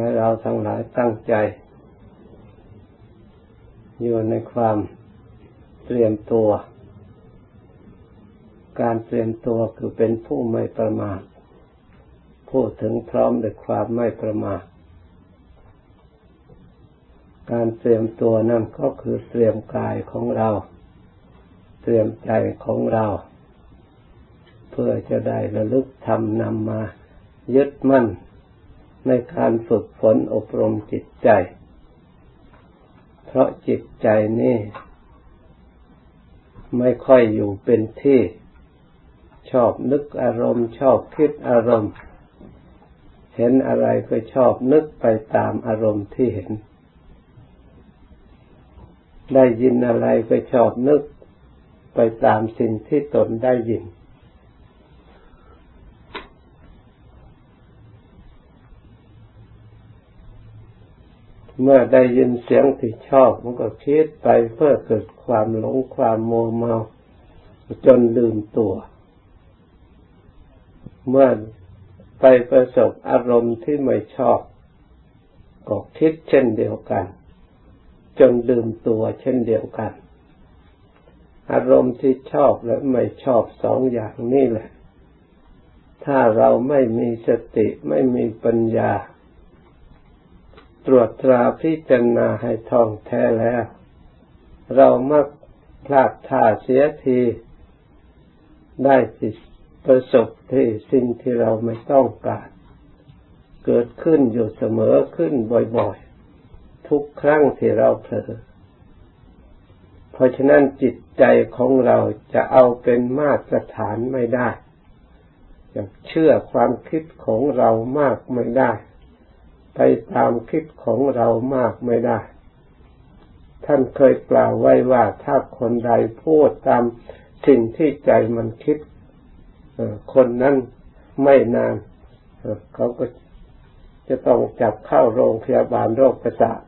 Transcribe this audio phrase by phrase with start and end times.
[0.00, 1.34] ให้เราทั้งหลายตั้งใจ
[4.02, 4.76] อยู่ในความ
[5.86, 6.48] เตรียมตัว
[8.80, 11.20] การเตรียมตัวคือเป็นผู้ไม่ประมาท
[12.50, 14.62] พูดถึงพร้อมด้วยความไม่ประมาท
[17.52, 20.48] การเตรียมตัวนั่นก็คือเตรียมกายของเรา
[21.82, 22.30] เตรียมใจ
[22.64, 23.06] ของเรา
[24.70, 26.80] เพื่อจะได้ระลึกทำนำมา
[27.54, 28.06] ยึดมั่น
[29.06, 31.28] ในการฝึกฝนอบรมจิตใจ
[33.26, 34.08] เพราะจิตใจ
[34.40, 34.56] นี่
[36.78, 38.20] ไม่ค่อยอยู่เป็นที่
[39.50, 41.92] ชอบนึกอารมณ์ชอบคิดอารมณ์
[43.36, 46.50] เห็นอะไรก็ชอบนึกไปตามอารมณ์ที่เห็น
[49.34, 51.02] ได้ยินอะไรก็ชอบนึก
[51.94, 53.82] ไปตามสิ่งที่ตนได้ยิน
[61.62, 66.74] เมื่อได้ยินเสียงที่ชอบมันก็คิดไปเพื่อเกิดความหลงความโมเมา
[67.86, 68.74] จนลืมตัว
[71.08, 71.28] เมื่อ
[72.20, 74.40] ไปประสบอารมณ์ที่ไม่ชอบ
[75.68, 77.04] ก็คิดเช่นเดียวกัน
[78.18, 79.92] จนลืมตัวเช่นเดียวกัน
[81.52, 84.68] อารมณ์ที่ชอบและไม่ชอบสองอย่างนี้แหละ
[86.04, 88.92] ถ้าเราไม่มีสติไม่มีปัญญา
[90.86, 93.64] ตรวจตราพิจารณาให้ท่องแท้แล้ว
[94.76, 95.26] เรามัก
[95.86, 97.20] พลาดท่าเสียที
[98.84, 99.28] ได้สิ
[99.84, 102.48] ประสบที่สิ่งที่เราไม่ต้องการ
[103.64, 105.32] เกิดขึ้นอยู่เสมอขึ้น
[105.78, 108.30] บ่อยๆ ทุกครั้งที่เราเผลอ
[110.12, 111.24] เพราะฉะนั้นจิตใจ
[111.56, 111.98] ของเรา
[112.34, 114.48] จะเอาเป็นมาตรฐานไม่ได้
[115.74, 118.72] จะเชื่อความคิดของเรามากไม่ได้
[119.76, 119.80] ไป
[120.14, 122.18] ตามคิดของเรามากไม่ได้
[123.64, 126.82] ท่านเคยกล่าวไว้ว่าถ้าคนใดพูดตาม
[127.46, 128.78] สิ่งที่ใจมันคิด
[130.14, 130.56] คนนั้น
[131.22, 131.74] ไม่นาน
[132.74, 133.04] เขาก็
[134.08, 136.60] จะต้องจับเข้าโรงพยาบาลโรคประสาท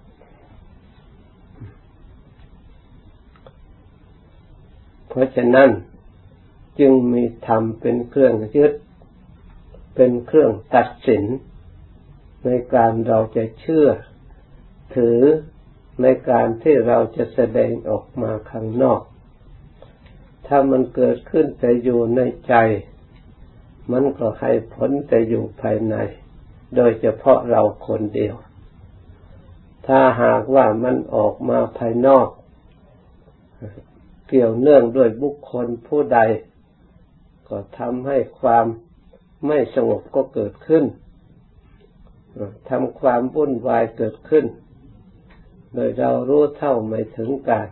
[5.09, 5.71] เพราะฉะนั้น
[6.79, 8.73] จึงมีธรรมเป็นเครื่องยึด
[9.95, 11.25] เป็นเครื่องตัดสิน
[12.45, 13.89] ในการเราจะเชื่อ
[14.97, 15.21] ถือ
[16.03, 19.03] ในการที่เราจะแสดงออกมาข้างนอก
[20.47, 22.55] ถ้ามันเกิดขึ้นแต่อยู่ในใจ
[23.93, 25.97] มันก็ให้ผลแต่อยู่ภายใน
[26.77, 28.35] โดยเฉพาะเราคนเดียว
[29.87, 32.29] ถ้าหากว่ามันออกมาภายนอก
[34.29, 36.21] เกี่ยวเนื่องด้วยบุคคลผู้ใด
[37.49, 38.67] ก็ทำให้ความ
[39.47, 40.85] ไม่สงบก็เกิดขึ้น
[42.71, 44.47] ทำความวุ่นวายเกิดขึ้น
[45.75, 47.69] โดยเรารู้เท่าไม่ถึงการ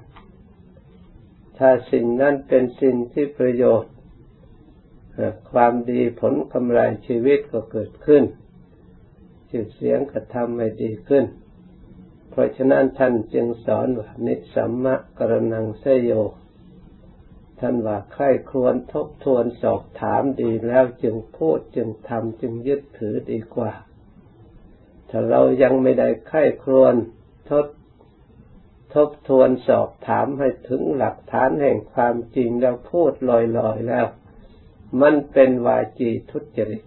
[1.58, 3.92] ถ้าสิ่งนั้นเป็นสิ่งที่ประโยชน์
[5.50, 8.24] ความดีผลกำไรชีวิตก็เกิดขึ้น
[9.48, 11.24] ชื่อเสียงก็ทำให้ดีขึ้น
[12.30, 16.12] เพราะฉะนั้นท่านจึงสอนว่านิสัมมะกรณังเสโย
[17.60, 23.72] ท่านว่าใครครวญทบทวนสอบถามดีแล้วจึงพูดจึงทำจึงยึดถือดีกว่า
[25.18, 26.94] ถ้าเรายังไม่ได้ใครครวญ
[27.48, 27.66] ทบ
[28.94, 33.32] ทบทวนสอบถามให้ถึงหลักฐานแห่งความจริงแล้วพูดล
[33.68, 34.06] อยๆแล้ว
[35.00, 36.82] มันเป็นวาจีทุจริต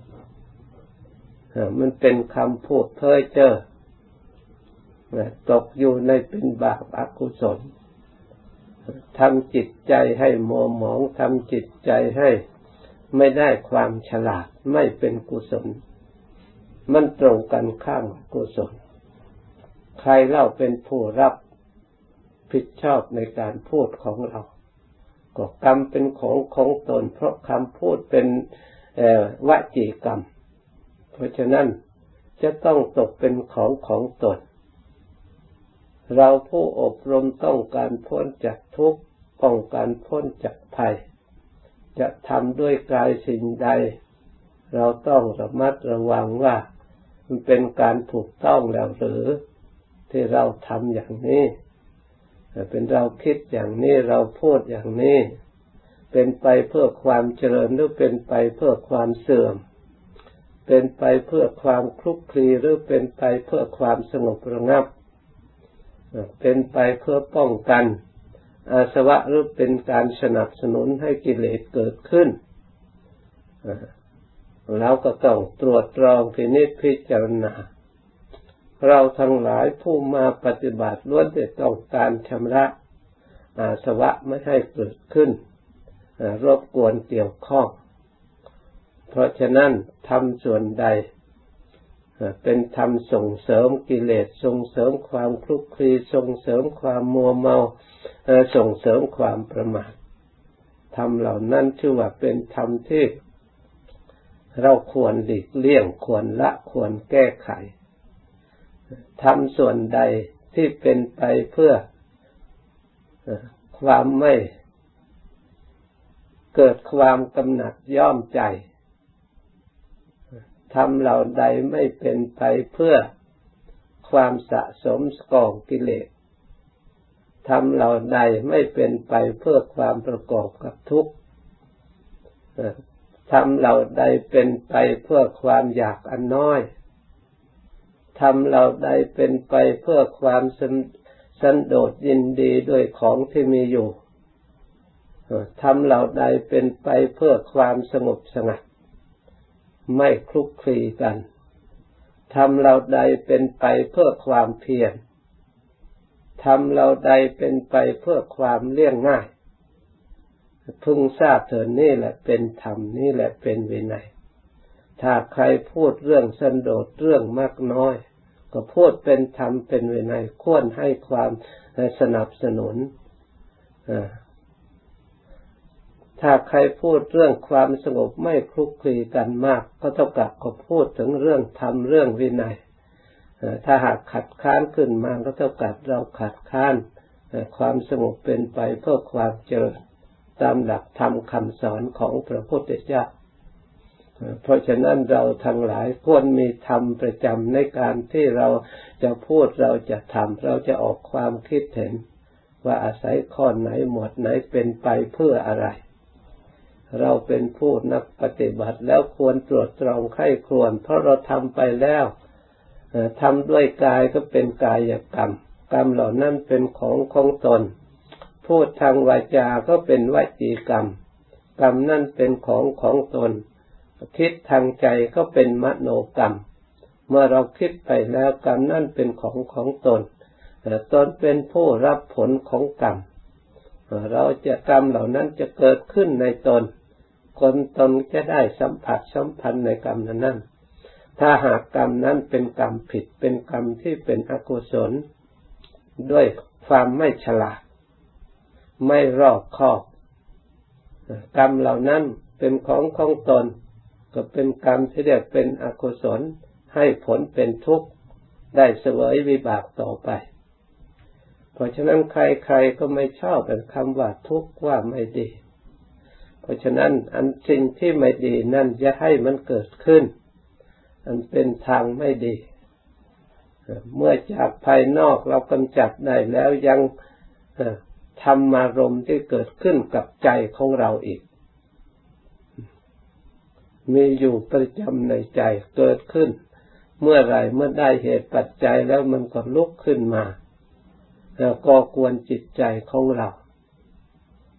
[1.80, 3.54] มันเป็นคำพูดเพ้อเจ้อ
[5.50, 7.60] ตกอยู่ในเป็นบาปอกุศล
[9.20, 12.30] ทำจิตใจให้มัวหมองทำจิตใจให้
[13.18, 15.68] ไม่ได้ความฉลาดไม่เป็นกุศล
[16.94, 18.72] มันตรงกันข้ามกุศล
[20.00, 21.34] ใครเล่าเป็นผู้รับ
[22.52, 24.42] ผิดชอบในการพูดของเรา
[25.38, 28.28] ก็กรรมเป็นของของตน เพราะคำพูดเป็น
[29.48, 30.20] วจีกรรม
[31.12, 31.68] เพราะฉะนั้น
[32.42, 34.40] จะต้องตกเป็นของของตน
[36.16, 39.02] เราผู้อบรมต้องการพ้นจากทุกข์
[39.42, 40.96] ป้องกันพ้นจากภัย
[42.00, 43.70] จะทำด้วยกายสิ่งใด
[44.76, 46.56] เราต้องระมัดระวังว่า
[47.30, 49.24] มันเป็นการถูกต้องแล้วหรือ
[50.12, 51.44] ที่เราทำอย่างนี้
[52.70, 55.20] เป็นเราคิดอย่างนี้เราพูดอย่างนี้
[56.12, 59.56] เป็นไปเพื่อความเจริญหรือเป็นไปเพื่อความเสื่อม
[60.68, 64.86] เป็นไปเพื่อความคลุกคลีหรือเป็นไปเพื่อความสงบระงับ
[66.40, 67.86] เป็นไปเพื่อป้องกัน
[68.72, 72.28] อาสวะหรือเป็นการสนับสนุนให้กิเลสเกิดขึ้น
[74.78, 77.54] แล้วก็ต้องตรวจตรองพินิจพิจารณา
[78.88, 82.66] เราทั้งหลายผู้มาปฏิบัติล้วนแต่ต้องการชำระ
[83.60, 85.30] อาสวะไม่ให้เกิดขึ้น
[86.44, 87.68] รบกวนเกี่ยวข้อง
[89.10, 89.72] เพราะฉะนั้น
[90.10, 90.86] ทำส่วนใด
[92.44, 97.58] เป็นธรรมส่งเสริมกิเลสส่งเสริมความคลุกคลีส่งเสริมความมัวเมา
[98.56, 99.92] ส่งเสริมความประมาท
[100.98, 103.04] ธรรมเหล่านั้นชื่อว่าเป็นธรรมที่
[104.62, 107.50] เราควรหลีกเลี่ยงควรละควรแก้ไข
[109.24, 110.00] ทำส่วนใด
[110.56, 111.74] ที่เป็นไปเพื่อ
[113.80, 114.36] ความไม่
[116.56, 118.42] เกิดความกำหนัดย่อมใจ
[120.76, 122.42] ทำเหล่าใดไม่เป็นไป
[122.74, 122.96] เพื่อ
[124.12, 126.08] ความสะสมกองกิเลส
[127.50, 128.20] ทำเหล่าใด
[128.50, 131.12] ไม่เป็นไปเพื่อความประกอบกับทุกข์
[133.32, 136.60] ทำเหล่าใดเป็นไปเพื่อความอยากอันน้อย
[138.20, 140.44] ทำเหล่าใดเป็นไปเพื่อความ
[141.42, 143.90] สันโดษยินดีด้วยของที่มีอยู่
[145.62, 148.62] ทำเหล่าใดเป็นไปเพื่อความสงบสงัด
[149.96, 151.18] ไม่คลุกคลีกัน
[152.36, 154.94] ทำเราใดเป็นไปเพื่อความเพียร
[156.46, 159.26] ทำเราใดเป็นไปเพื่อความเลี่ยงง่าย
[160.84, 164.06] พึงทราบเถิดนี่แหละเป็นธรรมนี่แหละเป็นวินัย
[165.02, 167.96] ถ้าใครพูดเรื่องสันโดษเรื่องมากน้อย
[168.54, 171.32] ก็พูดเป็นธรรมเป็นวินัยควรให้ความ
[172.00, 172.76] สนับสนุน
[176.22, 182.56] ถ้าใครพูดเรื่องความสงบไม่คลุกคลีกันมาก ก็เท่ากับเขาพูดถึงเรื่องธรรมเรื่องวินัย
[183.66, 186.76] ถ้าหากขัดค้านขึ้นมาก็เท่ากับเราขัดค้าน
[187.58, 189.80] ความสงบเป็นไปเพื่อความเจริญ
[190.42, 193.04] ตามหลักธรรมคำสอนของพระพุทธเจ้า
[194.42, 198.48] เพราะฉะนั้นเราทั้งหลายควรมีธรรมประจำในการที่เรา
[199.04, 201.94] จะพูดเราจะทำเราจะออกความคิดเห็น
[202.66, 205.68] ว่าอาศัยข้อไหนหมวดไหนเป็นไปเพื่ออะไร
[207.00, 212.06] เราเป็นผู้นักปฏิบัติแล้วควรตรวจตรองไข้ควร เพราะเราทำไปแล้ว
[213.22, 215.32] ทำด้วยกายก็เป็นกายกรรม
[215.74, 217.62] กรรมเหล่านั้นเป็นของของตน
[218.50, 220.86] พูดทางวาจาก็เป็นวจีกรรม
[221.62, 223.32] กรรมนั่นเป็นของของตน
[224.18, 226.34] คิดทางใจก็เป็นมโนกรรม
[227.10, 230.02] เมื่อเราคิดไปแล้วกรรมนั่นเป็นของของตน
[230.94, 232.98] ตนเป็นผู้รับผลของกรรม
[234.12, 236.64] เราจะกรรมเหล่านั้นจะเกิดขึ้นในตน
[237.40, 240.38] คนตนจะได้สัมผัสสัมพันธ์ในกรรมนั้น
[241.20, 244.92] ถ้าหากกรรมนั้นเป็นกรรมผิดเป็นกรรมที่เป็นอกุศล
[246.12, 246.26] ด้วย
[246.68, 247.60] ความไม่ฉลาด
[248.88, 249.82] ไม่รอบคอบ
[251.38, 252.04] กรรมเหล่านั้น
[252.40, 253.46] เป็นของของตน
[254.14, 256.22] ก็เป็นกรรมที่เรียกเป็นอกุศล
[256.76, 257.88] ให้ผลเป็นทุกข์
[258.56, 260.10] ได้เสวยวิบากต่อไป
[261.54, 265.28] เพราะฉะนั้นใครๆก็ไม่ชอบเป็นคำว่าทุกข์ว่าไม่ดี
[266.42, 270.04] เพราะฉะนั้นอันสิ่งที่ไม่ดีนั่นจะให้มันเกิดขึ้น
[271.06, 272.36] อันเป็นทางไม่ดี
[273.96, 276.80] เมื่อจากภายนอกเรากำจัดได้แล้วยัง
[278.24, 281.22] ทำมารมที่เกิดขึ้นกับใจของเราอีก
[283.94, 285.42] มีอยู่ประจำในใจ
[285.78, 286.30] เกิดขึ้น
[287.02, 290.24] เมื่อไรเมื่อได้เหตุปัจจัยแล้วมันก็ลุกขึ้นมา
[291.38, 293.30] แล้วก็กวนจิตใจของเรา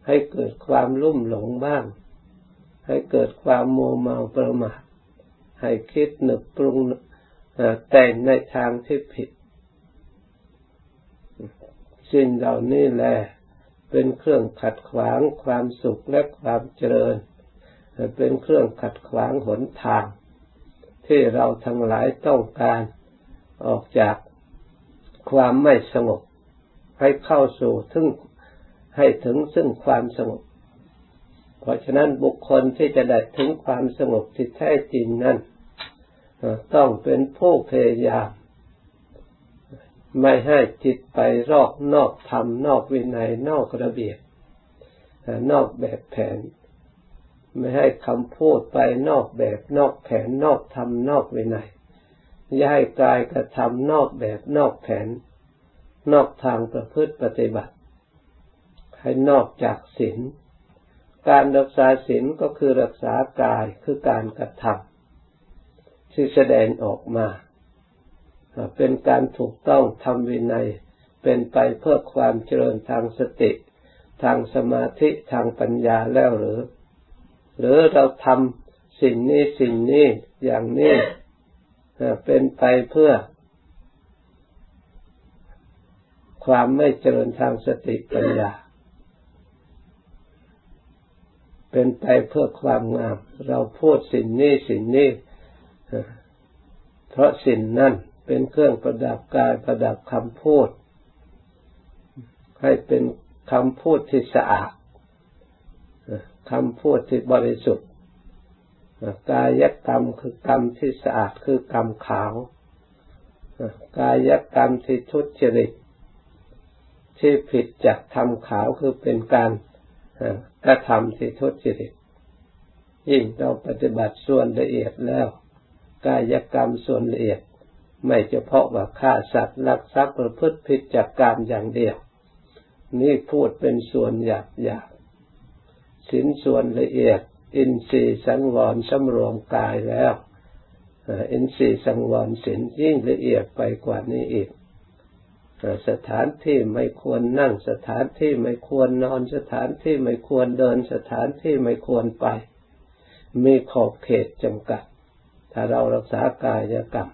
[0.07, 1.85] ให้เกิดความลุ่มหลงบ้าง
[2.87, 4.81] ให้เกิดความโมเมาประมาท
[5.61, 6.77] ให้คิดนึกปรุง
[7.91, 9.31] แต่งในทางที่ผิด
[12.13, 13.15] สิ่งเหล่านี้แหละ
[13.91, 17.15] เป็นเครื่องขัดขวางความสุขและความเจริญ
[18.17, 20.05] เป็นเครื่องขัดขวางหนทาง
[21.07, 22.81] ที่เราทั้งหลายต้องการ
[23.67, 24.17] ออกจาก
[25.31, 26.21] ความไม่สงบ
[27.01, 28.07] ให้เข้าสู่ถึง
[28.97, 30.41] ให้ถึงซึ่งความสงบ
[31.61, 35.37] เพราะฉะนั้นบุคคลที่จะได้ถึงความสงบที่แท้จริงนั้น
[36.75, 38.29] ต้องเป็นผู้พยายาม
[40.19, 41.19] ไม่ให้จิตไป
[41.51, 44.19] รอกนอกธรรมนอกวินัยนอกระเบียบ
[45.51, 46.39] นอกแบบแผน
[47.57, 51.69] ไม่ให้คำพูดไปนอกแบบนอกแผนนอกธรรมนอกวินัย
[52.55, 55.09] อย่าให้กายกระทำนอกแบบนอกแผน
[56.13, 57.75] นอกทางประพฤติปฏิบัติ
[59.01, 60.19] ให้นอกจากศีล
[61.29, 67.27] การรักษาศีลก็คือรักษากายคือการกระทำที่แสดงออกมา
[68.77, 70.69] เป็นการถูกต้องทำวินัย
[71.23, 73.51] เป็นไปเพื่อความเจริญทางสติ
[74.23, 76.61] ทางสมาธิทางปัญญาแล้วหรือ
[77.59, 80.07] หรือเราทำสิ่งนี้สิ่งนี้
[80.45, 80.95] อย่างนี้
[82.25, 83.13] เป็นไปเพื่อ
[86.45, 88.51] ความไม่เจริญทางสติปัญญา
[91.73, 93.17] เป็นไปเพื่อความงาม
[93.49, 95.09] เราพูดสิ่งนี้สิ่งนี้
[97.11, 97.93] เพราะสิ่งนั้น
[98.33, 100.69] เป็นเครื่องประดับกายประดับคำพูด
[102.61, 103.03] ให้เป็น
[103.53, 104.71] คำพูดที่สะอาด
[106.51, 107.89] คำพูดที่บริสุทธิ์
[109.33, 112.35] กายกรรมคือกรรมที่สะอาดคือกรรมขาว
[113.99, 115.71] กายกรรมที่ทุจริต
[117.19, 119.51] ที่ผิดจากธรรมขาวคือเป็นการ
[120.65, 121.93] กระทำที่ทุจริต
[123.11, 125.27] ยิ่งเราปฏิบัติส่วนละเอียดแล้ว
[126.07, 127.41] กายกรรมส่วนละเอียด
[128.07, 131.97] ไม่เฉพาะว่าฆ่าสัตว์ลักทรัพย์ประพฤติผิดจากกรรมอย่างเดียว
[133.01, 134.89] นี่พูดเป็นส่วนหยาบหยาบ
[136.11, 137.21] สินส่วนละเอียด
[137.57, 140.15] อินทรีย์สังวรสำรวมกายแล้ว
[141.33, 144.49] อินทรีย์สังวรสินยิ่งละเอียดไปกว่านี้อีก
[145.89, 152.27] สถานที่ไม่ควรนั่งสถานที่ไม่ควรนอนสถานที่ไม่ควรเดินสถานที่ไม่ควรไป
[153.45, 154.83] มีขอบเขตจำกัด
[155.53, 157.11] ถ้าเรารักษากายกรรม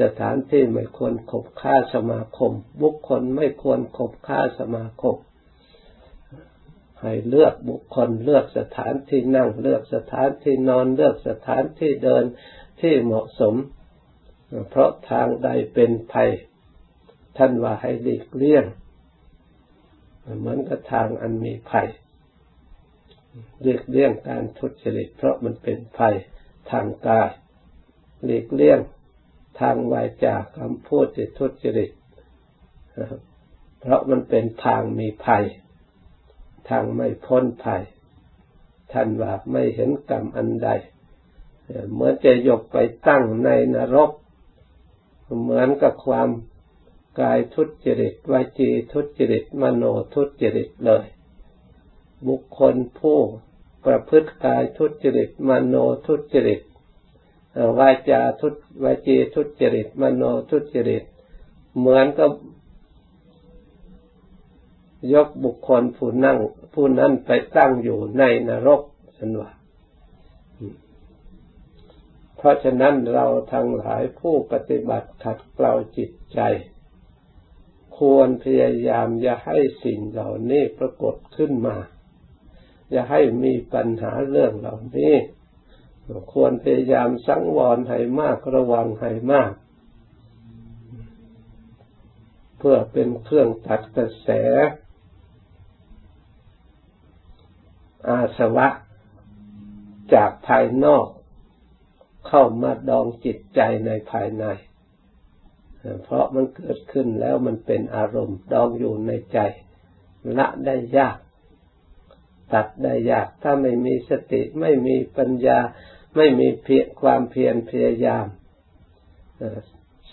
[0.00, 5.16] สถานที่ไม่ควรขบค่าสมาคม บุคคลไม่ควรขบค่าสมาคม
[7.00, 12.24] ให้เลือกบุคคลเลือกสถานที่นั่ง เลือกสถานที่นอนเลือกสถานที่เดิน
[12.80, 13.54] ที่เหมาะสม
[14.70, 16.30] เพราะทางใดเป็นภัย
[17.38, 18.64] ท่านว่าให้หลีกเลี่ยง
[20.38, 21.88] เหมือนกับทางอันมีภัย
[23.62, 26.14] หลีกเลี่ยงการทุจริตเพราะมันเป็นภัย
[26.70, 27.30] ทางกาย
[28.24, 28.78] หลีกเลี่ยง
[29.60, 31.90] ทางวาจาคำพูดที่ทุจริต
[33.80, 35.44] เพราะมันเป็นทางมีภัย
[36.68, 37.82] ทางไม่พ้นภัย
[38.92, 40.68] ท่านว่าไม่เห็นกรรมอันใด
[41.92, 42.76] เหมือนจะยกไป
[43.08, 44.10] ตั้งในนรก
[45.40, 46.28] เหมือนกับความ
[47.20, 49.84] กายทุจริตวาจีทุจริตมโน
[50.14, 51.06] ทุจริตเลย
[52.26, 53.18] บุคคลผู้
[53.86, 55.74] ประพฤติกายทุจริตมโน
[56.06, 56.60] ทุจริต
[57.78, 58.48] วาจาทุ
[58.84, 61.04] วาจีทุจริต มโนทุจริต
[61.76, 62.30] เหมือนกับ
[65.12, 66.36] ยกบุคคลผู้นั่ง
[66.74, 68.82] ผู้นั้นไปตั้งอยู่ในนรก
[69.18, 69.50] สันว่า
[72.36, 76.40] เพราะฉะนั้นเราทั้งหลายผู้ปฏิบัติขัดเกลาจิตใจ
[77.96, 81.76] ควรพยายามอย่าให้สิ่งเหล่านี้ปรากฏขึ้นมา
[82.90, 85.14] อย่าให้มีปัญหาเรื่องเหล่านี้
[86.32, 89.52] ควรพยายามสังวรให้มากระวังให้มาก
[92.58, 94.28] เพื่อเป็นเครื่องตัดกระแส
[98.08, 98.68] อาสวะ
[100.14, 101.06] จากภายนอก
[102.28, 104.44] เข้ามาดองจิตใจในภายใน
[106.02, 109.38] เพราะมันเกิดขึ้นแล้วมันเป็นอารมณ์ดองอยู่ในใจ
[110.38, 111.16] ละได้ยาก
[112.52, 115.58] ตัดได้ยากถ้าไม่มีสติไม่มีปัญญา
[116.16, 118.26] ไม่มีเพียความเพียรพยายาม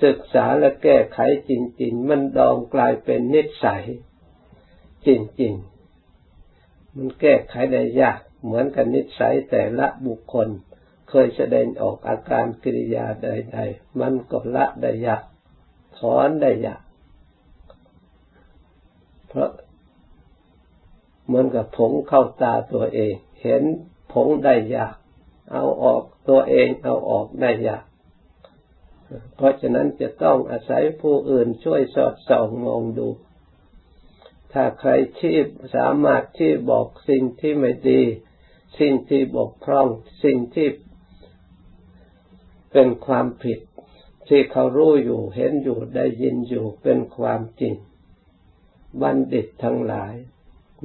[0.03, 3.83] ศึกษาและแก้ไขจริง ๆ มันดองกลายเป็นนิสัย
[5.07, 5.09] จ
[5.41, 5.53] ริง
[6.25, 10.47] ๆ มันแก้ไขได้ยาก เหมือนกับนิสัยแต่ละบุคคล
[11.09, 15.23] เคยแสดงออกอาการกิริยาใด ๆ มันก็ละได้ยาก
[15.97, 16.81] ถอนได้ยาก
[19.27, 19.49] เพราะ
[21.25, 23.63] เหมือนกับผงเข้าตาตัวเอง เห็น
[24.13, 24.95] ผงได้ยาก
[25.51, 27.85] เอาออกตัวเองเอาออกได้ยาก
[29.35, 33.07] เพราะฉะนั้นจะต้องอาศัยผู้อื่นช่วยสอดส่องมองดู
[34.53, 35.37] ถ้าใครชี้
[35.75, 38.01] สามารถที่บอกสิ่งที่ไม่ดี
[38.79, 39.87] สิ่งที่บกพร่อง
[40.23, 40.67] สิ่งที่
[42.71, 43.59] เป็นความผิด
[44.27, 47.73] ที่เขารู้อยู่เห็นอยู่ได้ยินอยู่เป็นความจริง
[49.01, 50.13] บัณฑิตทั้งหลาย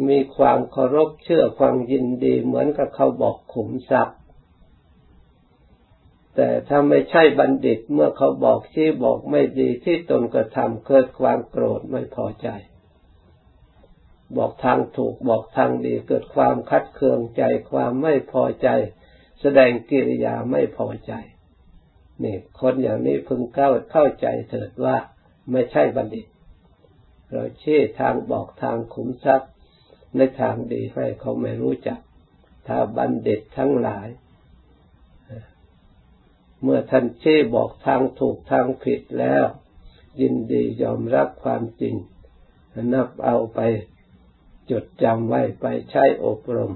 [0.09, 4.20] มีความเคารพเชื่อความยินดีเหมือนกับเขาบอกขุมทรัพย์
[6.43, 12.49] แต่ถ้าไม่ใช่บัณฑิตเมื่อเขาบอกที่บอกไม่ดีที่ตนกระทำเกิดความโกรธไม่พอใจ
[14.37, 18.69] บอกทางถูกบอกทางดีเกิดความคัดเคืองใจความไม่พอใจ
[19.41, 21.13] แสดงกิริยาไม่พอใจ
[22.23, 24.97] นี่คนอย่างนี้พึงเข้าเข้าใจเถิดว่า
[25.51, 26.27] ไม่ใช่บัณฑิต
[27.31, 29.51] เราชี้ทางบอกทางขุมทรัพย์
[30.17, 32.01] ในทางดีให้เขาไม่รู้จัก
[32.67, 34.09] ถ้าบัณฑิตทั้งหลาย
[36.62, 39.45] เมื่อท่านชี้บอกทางถูกทางผิดแล้ว
[40.21, 41.95] ยินดียอมรับความจริง
[42.93, 43.61] นับเอาไป
[44.71, 46.73] จดจำไว้ไปใช้อบรม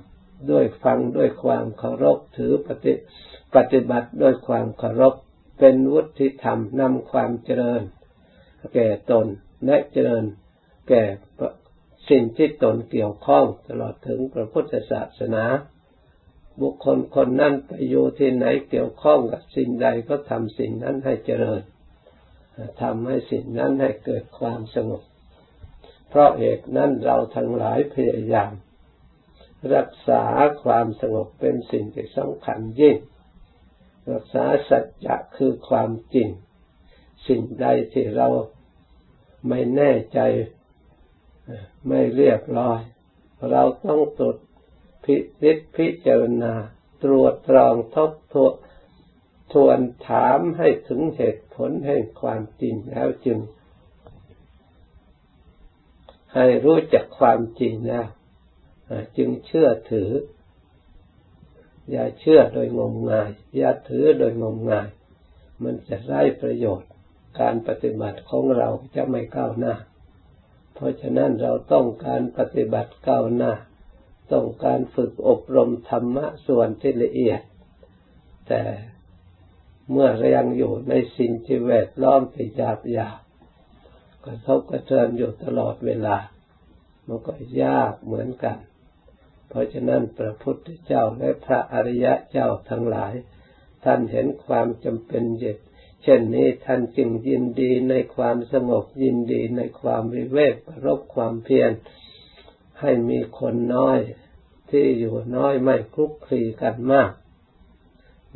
[0.51, 2.93] ด้วยฟังด้วยความเคารพถือปฏิ
[3.55, 5.15] ปฏิบัติด้วยความเคารพ
[5.59, 7.83] เป็นวุฒิธรรมนำความเจริญ
[8.75, 9.27] แก่ตน
[9.67, 10.25] และเจริญ
[10.89, 11.03] แก่
[12.11, 15.45] สิ่งที่ตนเกี่ยวข้องตลอดถึงพระพุทธศาสนา
[16.61, 21.63] บุคคลคนนั้นไปอยู่ที่ไหนเกี่ยวข้องกับสิ่งใดก็ทำสิ่งนั้นให้เจริญ
[22.83, 25.03] ทำให้สิ่งนั้นให้เกิดความสงบ
[26.09, 28.53] เพราะเหตุนั้นเราทั้งหลายพยายาม
[29.75, 30.25] รักษา
[30.63, 32.97] ความสงบเป็นสิ่งที่สำคัญยิ่ง
[34.13, 36.29] รักษาสัจจะคือความจริง
[37.29, 38.29] สิ่งใดที่เรา
[39.49, 40.21] ไม่แน่ใจ
[41.89, 42.81] ไม่เรียบร้อย
[43.51, 44.37] เราต้องตรวจ
[45.05, 46.55] พิจิตพิจารณา
[47.03, 48.55] ตรวจตรองทบทวน
[49.53, 53.39] ทวนถามให้ถึงเหตุผลแห่งความจริงแล้วจึง
[56.35, 58.07] ให้รู้จักความจริงแล้ว
[59.17, 60.11] จึงเชื่อถือ
[61.91, 64.89] อย่าเชื่อโดยงมงาย อย่าถือโดยงมงาย
[65.63, 66.91] มันจะไร้ประโยชน์
[67.41, 69.75] การปฏิบัติของเราจะไม่ก้าวหน้า
[70.75, 73.53] เพราะฉะนั้นเราต้องการปฏิบัติก้าวหน้า
[74.35, 77.41] ต้องการฝึกอบรมธรรมะส่วนที่ละเอียด
[78.49, 78.63] แต่
[79.91, 83.21] เมื่อเรายังอยู่ในสิ่งที่แวดล้อมที่หยาบหยาบ
[84.25, 86.17] กระทบกระเทือนอยู่ตลอดเวลา
[87.07, 88.59] มันก็ยากเหมือนกัน
[89.49, 93.13] เพราะฉะนั้นพระพุทธเจ้าและพระอริยะเจ้าทั้งหลาย
[93.85, 95.59] ท่านเห็นความจำเป็นเย็ด
[96.03, 101.71] เช่นนี้ท่านจึงยินดีในความสงบยินดีในความวิเวกประรบความเพียร
[102.81, 103.99] ให้มีคนน้อย
[104.71, 107.11] ที่อยู่น้อยไม่คลุกคลีกันมาก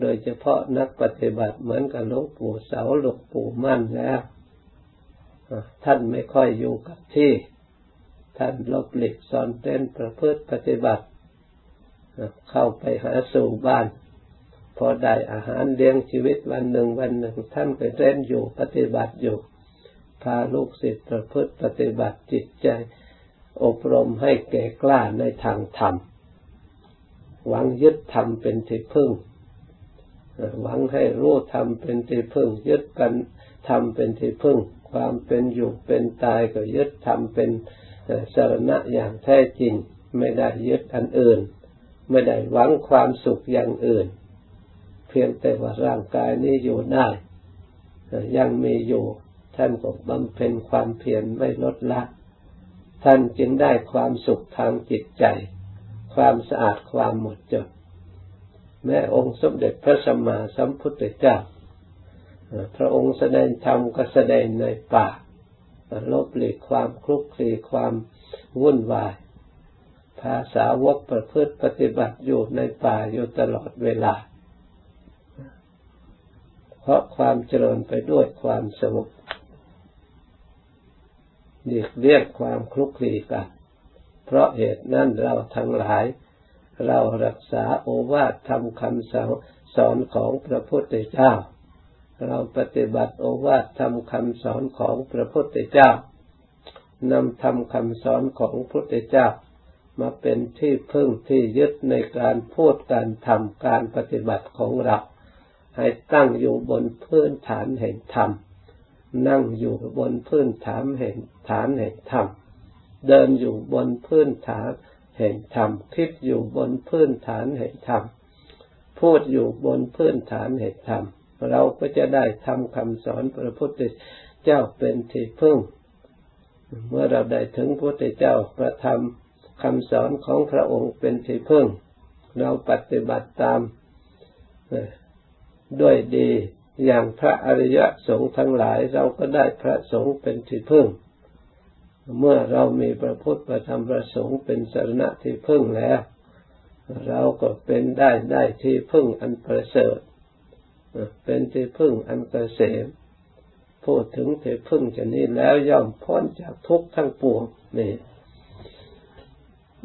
[0.01, 4.21] โดยเฉพาะนักปฏิบัติเหมือนกับหลวงปู่เสาหลวงปู่มั่นแล้ว
[5.85, 7.33] ท่านไม่ค่อยอยู่กับที่
[8.39, 11.05] ท่านลบหลีกซ่อนเต้นประพฤติปฏิบัติ
[12.51, 13.87] เข้าไปหาสู่บ้าน
[14.77, 19.37] พอได้อาหารเลี้ยงชีวิตวันหนึ่งวันหนึ่ง ท่านไปเล่นอยู่ปฏิบัติอยู่
[20.23, 22.69] พาลูกศิษย์ประพฤติปฏิบัติจิตใจ
[23.65, 25.95] อบรมให้แก่กล้าในทางธรรม
[27.49, 29.11] หวังยึดธรรมเป็นที่พึ่ง
[30.63, 33.13] หวังให้รู้ทำเป็นที่พึ่ง ยึดกัน
[33.69, 34.59] ทำเป็นที่พึ่ง
[34.91, 37.51] ความเป็นอยู่เป็นตายก็ยึดทำเป็น
[38.35, 39.75] สารณะอย่างแท้จริง
[40.19, 41.39] ไม่ได้ยึดอันอื่น
[42.11, 44.07] ไม่ได้หวังความสุขอย่างอื่น
[45.09, 47.09] เพียงแต่ว่าร่างกายนี้อยู่ได้
[48.37, 49.05] ยังมีอยู่
[49.57, 52.03] ท่านก็บำเพ็ญความเพียรไม่ลดละ
[53.05, 55.25] ท่านจึงได้ความสุขทางจิตใจ
[56.19, 57.67] ความสะอาดความหมดจด
[58.85, 61.37] แม้องค์สมเด็จพระสัมมาสัมพุทธเจ้า
[62.77, 65.09] พระองค์แสดงธรรมก็แสดงในป่า
[66.13, 67.93] ลบหลีกความคลุกคลีความ
[68.61, 69.15] วุ่นวาย
[70.21, 74.15] ภาษาวกประพฤติปฏิบัติอยู่ในป่าอยู่ตลอดเวลา
[76.81, 79.09] เพราะความเจริญไปด้วยความสงบ
[81.67, 83.58] หลีกเลี่ยงความคลุกคลีกัน
[84.29, 86.05] เพราะเหตุนั้นเราทั้งหลาย
[86.87, 89.31] เรารักษาโอวาททำคำสอน
[89.77, 91.33] สอนของพระพุทธเจ้า
[92.27, 95.91] เราปฏิบัติโอวาททำคำสอนของพระพุทธเจ้า
[97.13, 99.27] นำทำคำสอนของพระพุทธเจ้า
[100.01, 104.99] มาเป็นที่พึ่งที่ยึดในการพูดการทำการปฏิบัติของเรา
[105.77, 108.31] ให้ตั้งอยู่บนพื้นฐานแห่งธรรม
[109.29, 111.17] นั่งอยู่บนพื้นฐานแห่ง
[111.49, 112.27] ฐานแห่งธรรม
[113.07, 114.71] เดินอยู่บนพื้นฐาน
[115.19, 118.03] แห่งธรรมคิดอยู่บนพื้นฐานแห่งธรรม
[119.01, 121.05] พูดอยู่บนพื้นฐานแห่งธรรม
[121.51, 123.81] เราก็จะได้ทำคำสอนพระพุทธ
[124.45, 125.59] เจ้าเป็นที่พึ่ง
[126.89, 131.67] เมื่อเราได้ถึงพระพุทธเจ้าประทำคำสอนของพระองค์เป็นที่พึ่ง
[132.41, 133.61] เราปฏิบัติตาม
[135.81, 136.31] ด้วยดี
[136.85, 140.87] อย่างพระอริยสงฆ์ทั้งหลายเราก็ได้พระสงฆ์เป็นที่พึ่ง
[142.19, 146.01] เมื่อเรามีพระพุทธประธรรมประสงค์เป็นสรณะที่พึ่งแล้ว
[147.09, 149.99] เราก็เป็นได้ได้ที่พึ่งอันประเสริฐ
[151.25, 152.87] เป็นที่พึ่งอันเกษม
[153.85, 157.43] พูดถึงที่พึ่งจะนี้แล้วย่อมพ้นจากทุกข์ทั้งปวง
[157.79, 157.93] นี่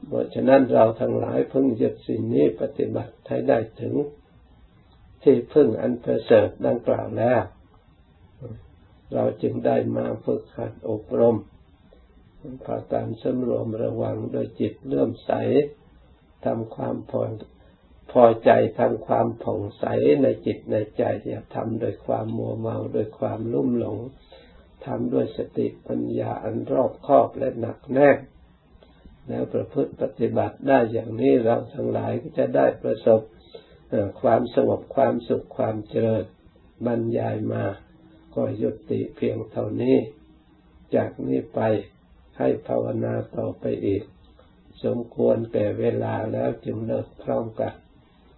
[0.07, 3.95] เพราะฉะนั้นเราทั้งหลายพึ่งยึดสิ่งนี้ปฏิบัติให้ได้ถึง
[5.23, 7.41] ที่พึ่งอันประเสริฐดังกล่าวแล้ว
[9.13, 11.38] เราจึงได้มาฝึกหัดอบรม
[12.65, 15.32] พาการสำรวมระวังโดยจิตเลื่อมใส
[16.45, 17.23] ทำความพอ
[18.12, 19.86] พอใจทำความผ่องใส
[20.23, 23.97] ในจิตในใจอย่าทำโดยความมัวเมาโดยความลุ่มหลง
[24.86, 28.17] ทำด้วยสติปัญญาอันรอบคอบและหนักแน่น
[29.27, 33.21] แล้วประพฤติปฏิบัติได้อย่างนี้เราทั้งหลายก็จะได้ประสบ
[34.21, 36.23] ความสงบความสุขความเจริญ
[36.86, 37.65] บรรยายมา
[38.36, 39.97] ก็ยุติเพียงเท่านี้
[40.95, 41.62] จากนี้ไป
[42.37, 44.03] ให้ภาวนาต่อไปอีก
[44.83, 47.73] สมควรแก่เวลาแล้วจึงเลิกพร้อมกัน